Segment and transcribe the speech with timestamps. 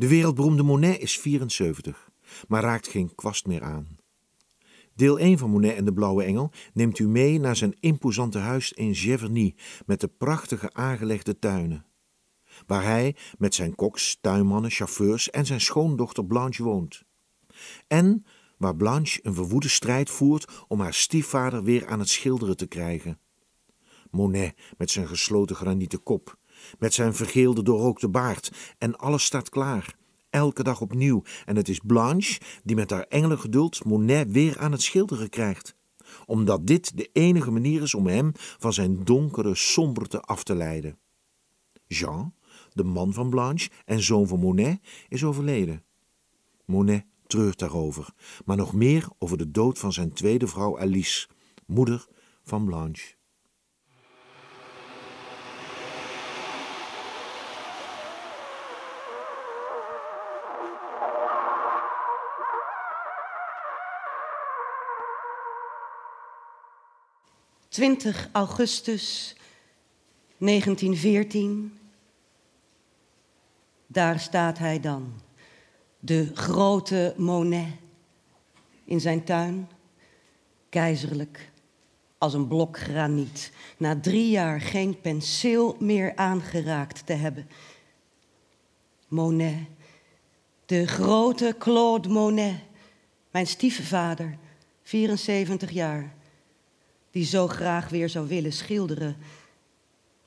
[0.00, 2.10] De wereldberoemde Monet is 74,
[2.48, 3.98] maar raakt geen kwast meer aan.
[4.94, 8.72] Deel 1 van Monet en de Blauwe Engel neemt u mee naar zijn imposante huis
[8.72, 9.54] in Giverny
[9.86, 11.86] met de prachtige aangelegde tuinen.
[12.66, 17.02] Waar hij met zijn koks, tuinmannen, chauffeurs en zijn schoondochter Blanche woont.
[17.86, 18.24] En
[18.56, 23.18] waar Blanche een verwoede strijd voert om haar stiefvader weer aan het schilderen te krijgen.
[24.10, 26.38] Monet met zijn gesloten granieten kop,
[26.78, 29.98] met zijn vergeelde doorrookte baard en alles staat klaar
[30.30, 31.22] elke dag opnieuw.
[31.44, 35.74] En het is Blanche die met haar engelengeduld Monet weer aan het schilderen krijgt.
[36.26, 40.98] Omdat dit de enige manier is om hem van zijn donkere somberte af te leiden.
[41.86, 42.34] Jean,
[42.72, 45.84] de man van Blanche en zoon van Monet, is overleden.
[46.64, 48.14] Monet treurt daarover,
[48.44, 51.28] maar nog meer over de dood van zijn tweede vrouw Alice,
[51.66, 52.06] moeder
[52.42, 53.18] van Blanche.
[67.70, 69.36] 20 augustus
[70.38, 71.78] 1914.
[73.86, 75.12] Daar staat hij dan,
[75.98, 77.68] de grote Monet,
[78.84, 79.68] in zijn tuin,
[80.68, 81.50] keizerlijk,
[82.18, 87.48] als een blok graniet, na drie jaar geen penseel meer aangeraakt te hebben.
[89.08, 89.58] Monet,
[90.66, 92.58] de grote Claude Monet,
[93.30, 94.38] mijn stiefvader,
[94.82, 96.18] 74 jaar
[97.10, 99.16] die zo graag weer zou willen schilderen,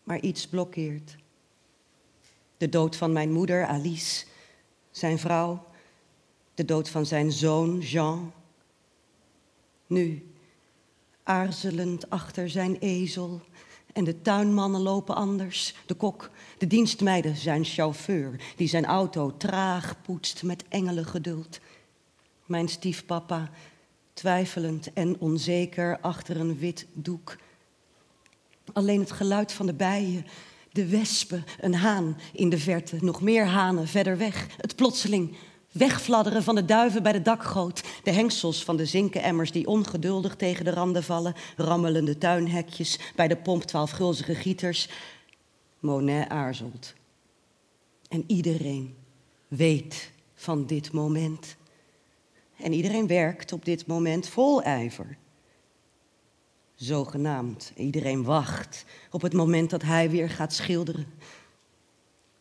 [0.03, 1.15] maar iets blokkeert.
[2.57, 4.25] De dood van mijn moeder Alice,
[4.91, 5.65] zijn vrouw,
[6.53, 8.33] de dood van zijn zoon Jean.
[9.87, 10.33] Nu,
[11.23, 13.41] aarzelend achter zijn ezel,
[13.93, 15.75] en de tuinmannen lopen anders.
[15.85, 21.59] De kok, de dienstmeiden, zijn chauffeur, die zijn auto traag poetst met engelengeduld.
[22.45, 23.51] Mijn stiefpapa,
[24.13, 27.37] twijfelend en onzeker achter een wit doek.
[28.73, 30.25] Alleen het geluid van de bijen,
[30.71, 34.47] de wespen, een haan in de verte, nog meer hanen verder weg.
[34.57, 35.35] Het plotseling
[35.71, 40.65] wegfladderen van de duiven bij de dakgoot, de hengsels van de zinkenemmers die ongeduldig tegen
[40.65, 44.89] de randen vallen, rammelende tuinhekjes bij de pomp twaalf gulzige gieters.
[45.79, 46.93] Monet aarzelt.
[48.09, 48.95] En iedereen
[49.47, 51.55] weet van dit moment.
[52.63, 55.17] En iedereen werkt op dit moment vol ijver.
[56.75, 57.71] Zogenaamd.
[57.75, 61.05] Iedereen wacht op het moment dat hij weer gaat schilderen.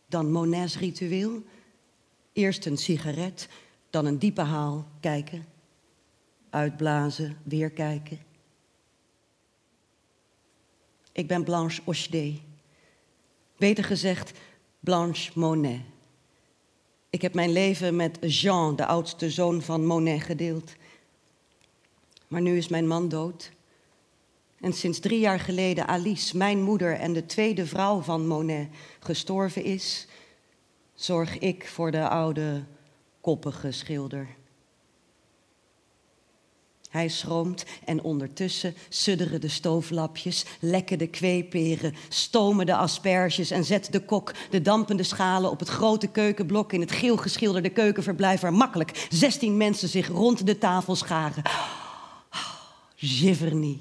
[0.06, 1.42] Dan Monet's ritueel.
[2.32, 3.48] Eerst een sigaret,
[3.90, 5.46] dan een diepe haal, kijken.
[6.50, 8.18] Uitblazen, weer kijken.
[11.12, 12.40] Ik ben Blanche Ochdé.
[13.56, 14.38] Beter gezegd,
[14.80, 15.80] Blanche Monet.
[17.12, 20.72] Ik heb mijn leven met Jean, de oudste zoon van Monet, gedeeld.
[22.28, 23.52] Maar nu is mijn man dood.
[24.60, 28.68] En sinds drie jaar geleden Alice, mijn moeder en de tweede vrouw van Monet,
[29.00, 30.06] gestorven is,
[30.94, 32.64] zorg ik voor de oude,
[33.20, 34.28] koppige schilder.
[36.92, 43.92] Hij schroomt en ondertussen sudderen de stooflapjes, lekken de kweeperen, stomen de asperges en zet
[43.92, 48.52] de kok de dampende schalen op het grote keukenblok in het geel geschilderde keukenverblijf waar
[48.52, 51.42] makkelijk 16 mensen zich rond de tafel scharen.
[52.96, 53.80] Giverny.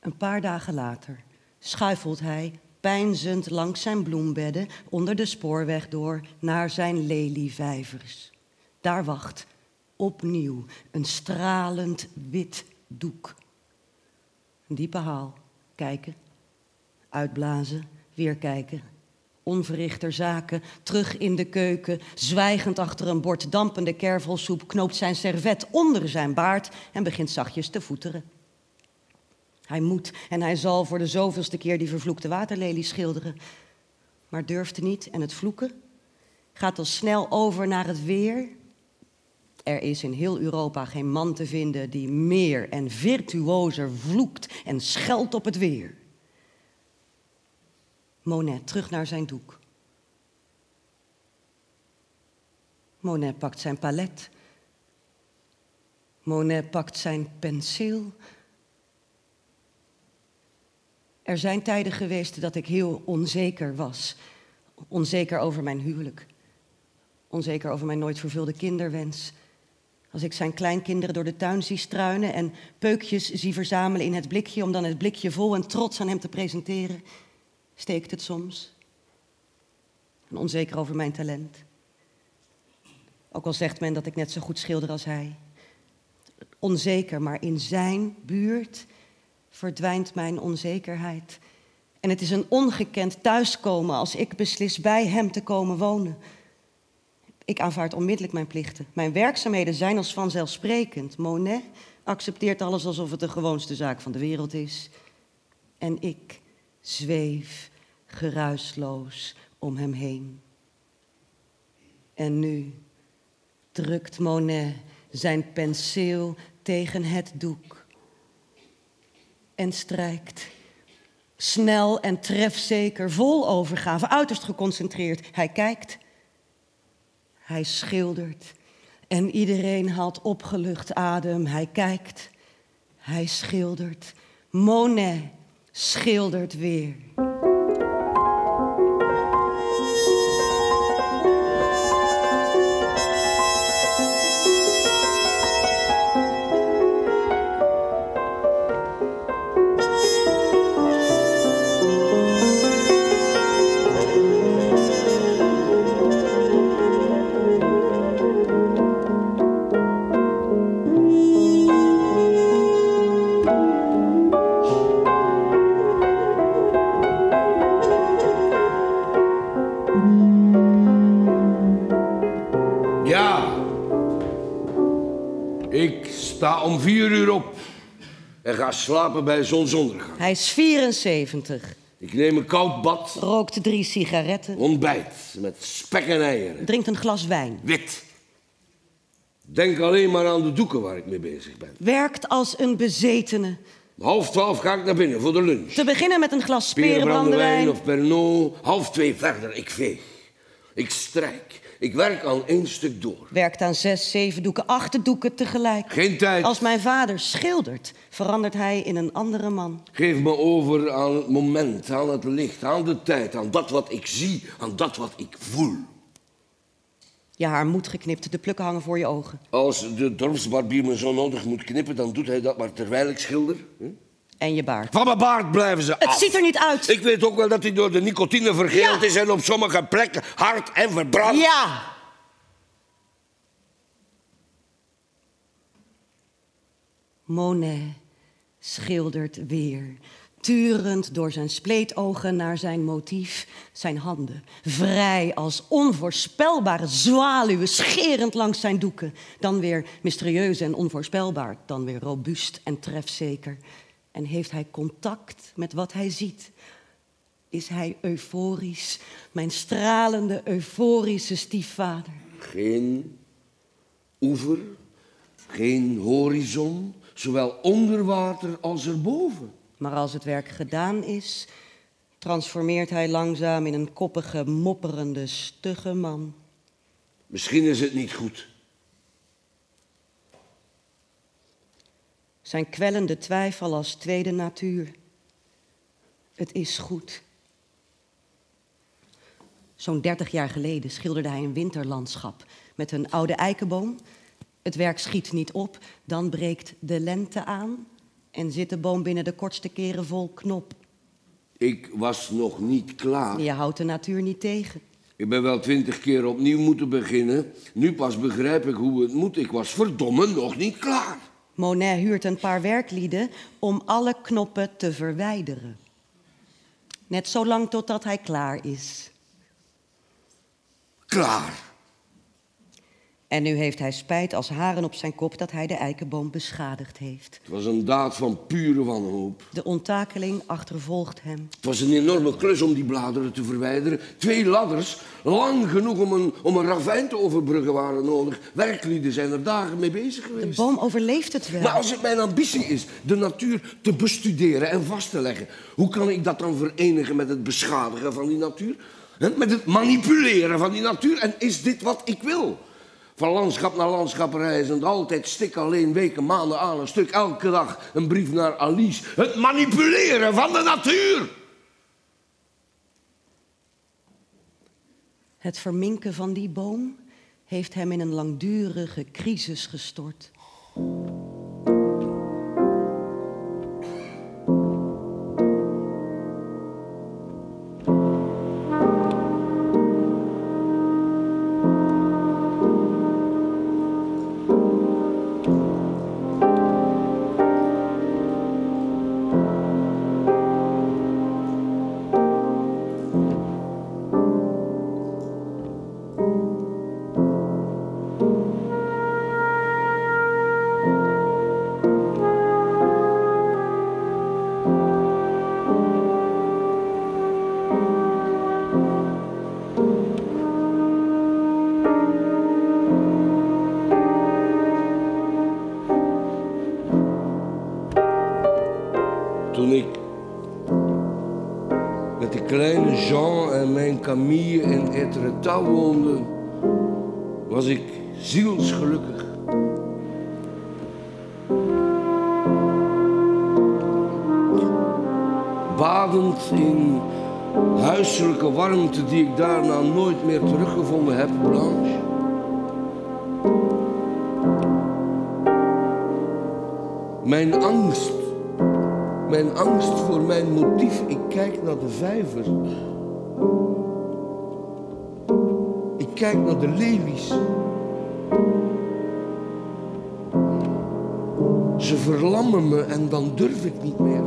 [0.00, 1.20] Een paar dagen later
[1.58, 8.30] schuifelt hij pijnzend langs zijn bloembedden onder de spoorweg door naar zijn lelievijvers.
[8.80, 9.46] Daar wacht
[9.98, 13.34] opnieuw een stralend wit doek.
[14.68, 15.34] Een diepe haal,
[15.74, 16.14] kijken,
[17.08, 18.82] uitblazen, weer kijken.
[19.42, 25.66] Onverrichter zaken, terug in de keuken, zwijgend achter een bord dampende kervelsoep, knoopt zijn servet
[25.70, 28.24] onder zijn baard en begint zachtjes te voeteren.
[29.64, 33.36] Hij moet en hij zal voor de zoveelste keer die vervloekte waterlelie schilderen,
[34.28, 35.82] maar durft niet en het vloeken
[36.58, 38.48] gaat al snel over naar het weer
[39.68, 44.80] er is in heel Europa geen man te vinden die meer en virtuozer vloekt en
[44.80, 45.94] scheldt op het weer.
[48.22, 49.58] Monet terug naar zijn doek.
[53.00, 54.30] Monet pakt zijn palet.
[56.22, 58.12] Monet pakt zijn penseel.
[61.22, 64.16] Er zijn tijden geweest dat ik heel onzeker was.
[64.88, 66.26] Onzeker over mijn huwelijk.
[67.28, 69.32] Onzeker over mijn nooit vervulde kinderwens.
[70.10, 74.28] Als ik zijn kleinkinderen door de tuin zie struinen en peukjes zie verzamelen in het
[74.28, 77.02] blikje om dan het blikje vol en trots aan hem te presenteren,
[77.74, 78.76] steekt het soms.
[80.30, 81.56] en onzeker over mijn talent.
[83.32, 85.36] Ook al zegt men dat ik net zo goed schilder als hij.
[86.58, 88.86] Onzeker, maar in zijn buurt
[89.50, 91.38] verdwijnt mijn onzekerheid.
[92.00, 96.16] En het is een ongekend thuiskomen als ik beslis bij hem te komen wonen.
[97.48, 98.86] Ik aanvaard onmiddellijk mijn plichten.
[98.92, 101.16] Mijn werkzaamheden zijn als vanzelfsprekend.
[101.16, 101.62] Monet
[102.02, 104.90] accepteert alles alsof het de gewoonste zaak van de wereld is.
[105.78, 106.40] En ik
[106.80, 107.70] zweef
[108.06, 110.40] geruisloos om hem heen.
[112.14, 112.74] En nu
[113.72, 114.74] drukt Monet
[115.10, 117.86] zijn penseel tegen het doek
[119.54, 120.48] en strijkt.
[121.36, 125.28] Snel en trefzeker, vol overgave, uiterst geconcentreerd.
[125.32, 125.98] Hij kijkt,
[127.48, 128.54] hij schildert
[129.06, 131.46] en iedereen haalt opgelucht adem.
[131.46, 132.30] Hij kijkt,
[132.96, 134.14] hij schildert.
[134.50, 135.22] Monet
[135.70, 136.94] schildert weer.
[173.08, 173.54] Ja.
[175.70, 177.54] Ik sta om vier uur op
[178.42, 180.18] en ga slapen bij zonsondergang.
[180.18, 186.22] Hij is 74, Ik neem een koud bad, rookt drie sigaretten, ontbijt met spek en
[186.22, 186.64] eieren.
[186.64, 187.60] drinkt een glas wijn.
[187.62, 188.04] Wit.
[189.46, 191.70] Denk alleen maar aan de doeken waar ik mee bezig ben.
[191.78, 193.56] Werkt als een bezetene.
[193.98, 195.72] Om half twaalf ga ik naar binnen voor de lunch.
[195.72, 197.68] Te beginnen met een glas Perenbrandewijn sperenbrandewijn.
[197.68, 198.56] of Pernod.
[198.62, 200.00] Half twee verder, ik veeg.
[200.78, 201.60] Ik strijk.
[201.78, 203.26] Ik werk aan één stuk door.
[203.30, 205.92] Werkt aan zes, zeven doeken, acht doeken tegelijk.
[205.92, 206.44] Geen tijd.
[206.44, 209.82] Als mijn vader schildert, verandert hij in een andere man.
[209.92, 213.92] Geef me over aan het moment, aan het licht, aan de tijd, aan dat wat
[213.92, 215.76] ik zie, aan dat wat ik voel.
[217.30, 219.40] Je haar moet geknipt, de plukken hangen voor je ogen.
[219.50, 223.18] Als de dorpsbarbier me zo nodig moet knippen, dan doet hij dat maar terwijl ik
[223.18, 223.56] schilder.
[223.78, 223.84] Hm?
[224.38, 224.92] En je baard.
[224.92, 226.18] Van mijn baard blijven ze Het af.
[226.18, 226.88] ziet er niet uit.
[226.88, 229.06] Ik weet ook wel dat hij door de nicotine vergeeld Ja.
[229.06, 231.38] is en op sommige plekken hard en verbrand.
[231.38, 231.82] Ja!
[237.24, 237.92] Monet
[238.58, 239.96] schildert weer,
[240.40, 248.60] turend door zijn spleetogen naar zijn motief, zijn handen, vrij als onvoorspelbare zwaluwen, scherend langs
[248.60, 249.14] zijn doeken.
[249.40, 253.56] Dan weer mysterieus en onvoorspelbaar, dan weer robuust en trefzeker.
[254.18, 256.50] En heeft hij contact met wat hij ziet?
[257.48, 259.00] Is hij euforisch,
[259.32, 262.12] mijn stralende, euforische stiefvader?
[262.38, 263.18] Geen
[264.20, 264.58] oever,
[265.46, 269.52] geen horizon, zowel onder water als erboven.
[269.76, 271.48] Maar als het werk gedaan is,
[272.18, 276.34] transformeert hij langzaam in een koppige, mopperende, stugge man.
[277.26, 278.48] Misschien is het niet goed.
[282.48, 284.90] Zijn kwellende twijfel als tweede natuur.
[286.34, 287.22] Het is goed.
[289.74, 293.96] Zo'n dertig jaar geleden schilderde hij een winterlandschap met een oude eikenboom.
[294.62, 297.86] Het werk schiet niet op, dan breekt de lente aan
[298.30, 300.72] en zit de boom binnen de kortste keren vol knop.
[301.56, 303.40] Ik was nog niet klaar.
[303.40, 304.80] Je houdt de natuur niet tegen.
[305.16, 307.52] Ik ben wel twintig keer opnieuw moeten beginnen.
[307.74, 309.36] Nu pas begrijp ik hoe het moet.
[309.36, 311.27] Ik was verdomme nog niet klaar.
[311.58, 315.78] Monet huurt een paar werklieden om alle knoppen te verwijderen.
[317.06, 319.10] Net zolang totdat hij klaar is.
[321.06, 321.67] Klaar.
[323.28, 326.98] En nu heeft hij spijt als haren op zijn kop dat hij de eikenboom beschadigd
[326.98, 327.38] heeft.
[327.42, 329.42] Het was een daad van pure wanhoop.
[329.52, 331.48] De onttakeling achtervolgt hem.
[331.56, 334.00] Het was een enorme klus om die bladeren te verwijderen.
[334.16, 338.38] Twee ladders, lang genoeg om een, om een ravijn te overbruggen, waren nodig.
[338.52, 340.56] Werklieden zijn er dagen mee bezig De geweest.
[340.56, 341.62] boom overleeft het wel.
[341.62, 345.88] Maar als het mijn ambitie is de natuur te bestuderen en vast te leggen, hoe
[345.88, 348.76] kan ik dat dan verenigen met het beschadigen van die natuur?
[349.36, 351.18] Met het manipuleren van die natuur?
[351.18, 352.58] En is dit wat ik wil?
[353.18, 357.90] Van landschap naar landschap reizend, altijd stik alleen, weken, maanden aan een stuk, elke dag
[357.94, 359.02] een brief naar Alice.
[359.16, 361.30] Het manipuleren van de natuur!
[365.38, 366.96] Het verminken van die boom
[367.44, 370.30] heeft hem in een langdurige crisis gestort.
[425.08, 426.26] Etretat woonden,
[427.48, 427.82] was ik
[428.18, 429.24] zielsgelukkig.
[435.76, 437.00] Badend in
[437.80, 441.98] huiselijke warmte die ik daarna nooit meer teruggevonden heb, Blanche.
[447.24, 448.12] Mijn angst,
[449.28, 452.44] mijn angst voor mijn motief, ik kijk naar de vijver.
[456.18, 457.28] Kijk naar de lelies.
[461.76, 464.22] Ze verlammen me en dan durf ik niet meer.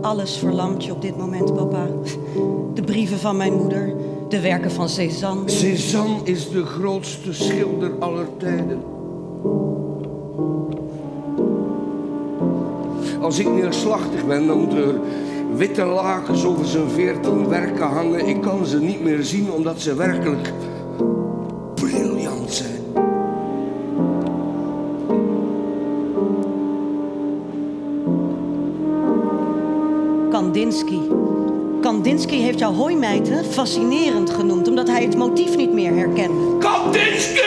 [0.00, 1.86] Alles verlamt je op dit moment, papa.
[2.74, 3.94] De brieven van mijn moeder,
[4.28, 5.48] de werken van Cézanne.
[5.50, 8.80] Cézanne is de grootste schilder aller tijden.
[13.26, 15.00] Als ik neerslachtig ben, dan moeten er
[15.56, 18.26] witte lakens over zijn veertien werken hangen.
[18.26, 20.52] Ik kan ze niet meer zien omdat ze werkelijk
[21.74, 22.82] briljant zijn.
[30.30, 31.00] Kandinsky.
[31.80, 36.58] Kandinsky heeft jouw hooimijten fascinerend genoemd, omdat hij het motief niet meer herkende.
[36.58, 37.40] Kandinsky!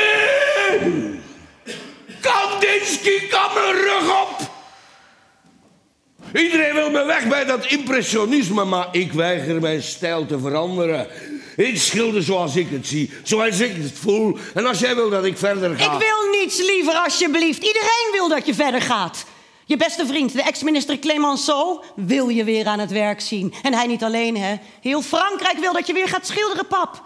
[2.21, 4.38] Kandinsky kan mijn rug op!
[6.33, 11.07] Iedereen wil me weg bij dat impressionisme, maar ik weiger mijn stijl te veranderen.
[11.55, 14.37] Ik schilder zoals ik het zie, zoals ik het voel.
[14.53, 15.93] En als jij wil dat ik verder ga...
[15.93, 17.63] Ik wil niets liever, alsjeblieft.
[17.63, 19.25] Iedereen wil dat je verder gaat.
[19.65, 23.53] Je beste vriend, de ex-minister Clemenceau, wil je weer aan het werk zien.
[23.61, 24.55] En hij niet alleen, hè.
[24.81, 27.01] Heel Frankrijk wil dat je weer gaat schilderen, pap.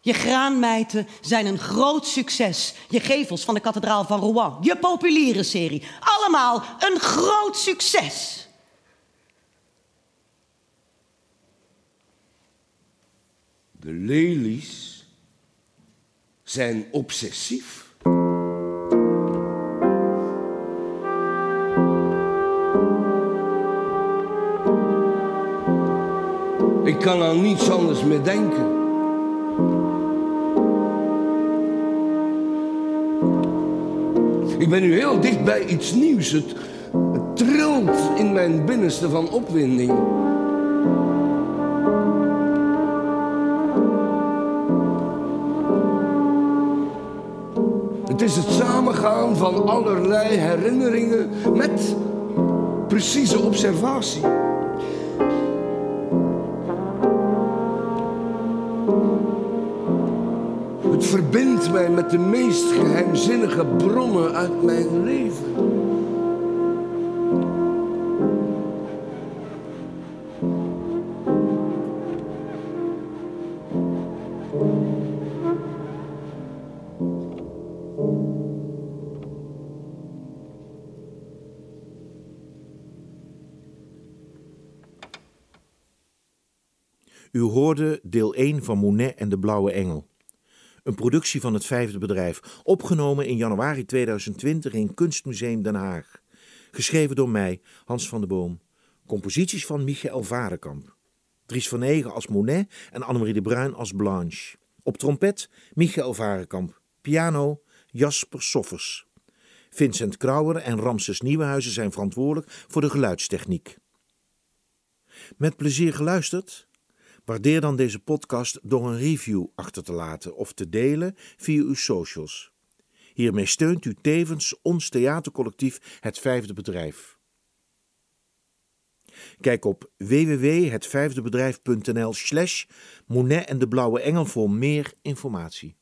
[0.00, 2.74] Je graanmijten zijn een groot succes.
[2.88, 5.86] Je gevels van de kathedraal van Rouen, je populiere serie.
[6.00, 8.48] Allemaal een groot succes.
[13.80, 15.06] De lelies
[16.42, 17.94] zijn obsessief.
[26.84, 28.78] Ik kan aan niets anders meer denken.
[34.58, 36.30] Ik ben nu heel dicht bij iets nieuws.
[36.30, 36.54] Het,
[37.12, 40.19] het trilt in mijn binnenste van opwinding.
[48.20, 51.96] Het is het samengaan van allerlei herinneringen met
[52.88, 54.22] precieze observatie.
[60.90, 65.69] Het verbindt mij met de meest geheimzinnige bronnen uit mijn leven.
[87.32, 90.08] U hoorde deel 1 van Monet en de Blauwe Engel.
[90.82, 96.22] Een productie van het vijfde bedrijf, opgenomen in januari 2020 in Kunstmuseum Den Haag.
[96.70, 98.60] Geschreven door mij, Hans van der Boom.
[99.06, 100.96] Composities van Michael Varenkamp.
[101.46, 104.56] Dries van Egen als Monet en Annemarie de Bruin als Blanche.
[104.82, 106.80] Op trompet Michael Varenkamp.
[107.00, 109.06] Piano Jasper Soffers.
[109.70, 113.76] Vincent Krauwer en Ramses Nieuwenhuizen zijn verantwoordelijk voor de geluidstechniek.
[115.36, 116.68] Met plezier geluisterd?
[117.30, 121.74] Waardeer dan deze podcast door een review achter te laten of te delen via uw
[121.74, 122.52] socials.
[123.14, 127.18] Hiermee steunt u tevens ons theatercollectief Het Vijfde Bedrijf.
[129.40, 132.64] Kijk op www.hetvijfdebedrijf.nl slash
[133.06, 135.79] Monet en de Blauwe Engel voor meer informatie.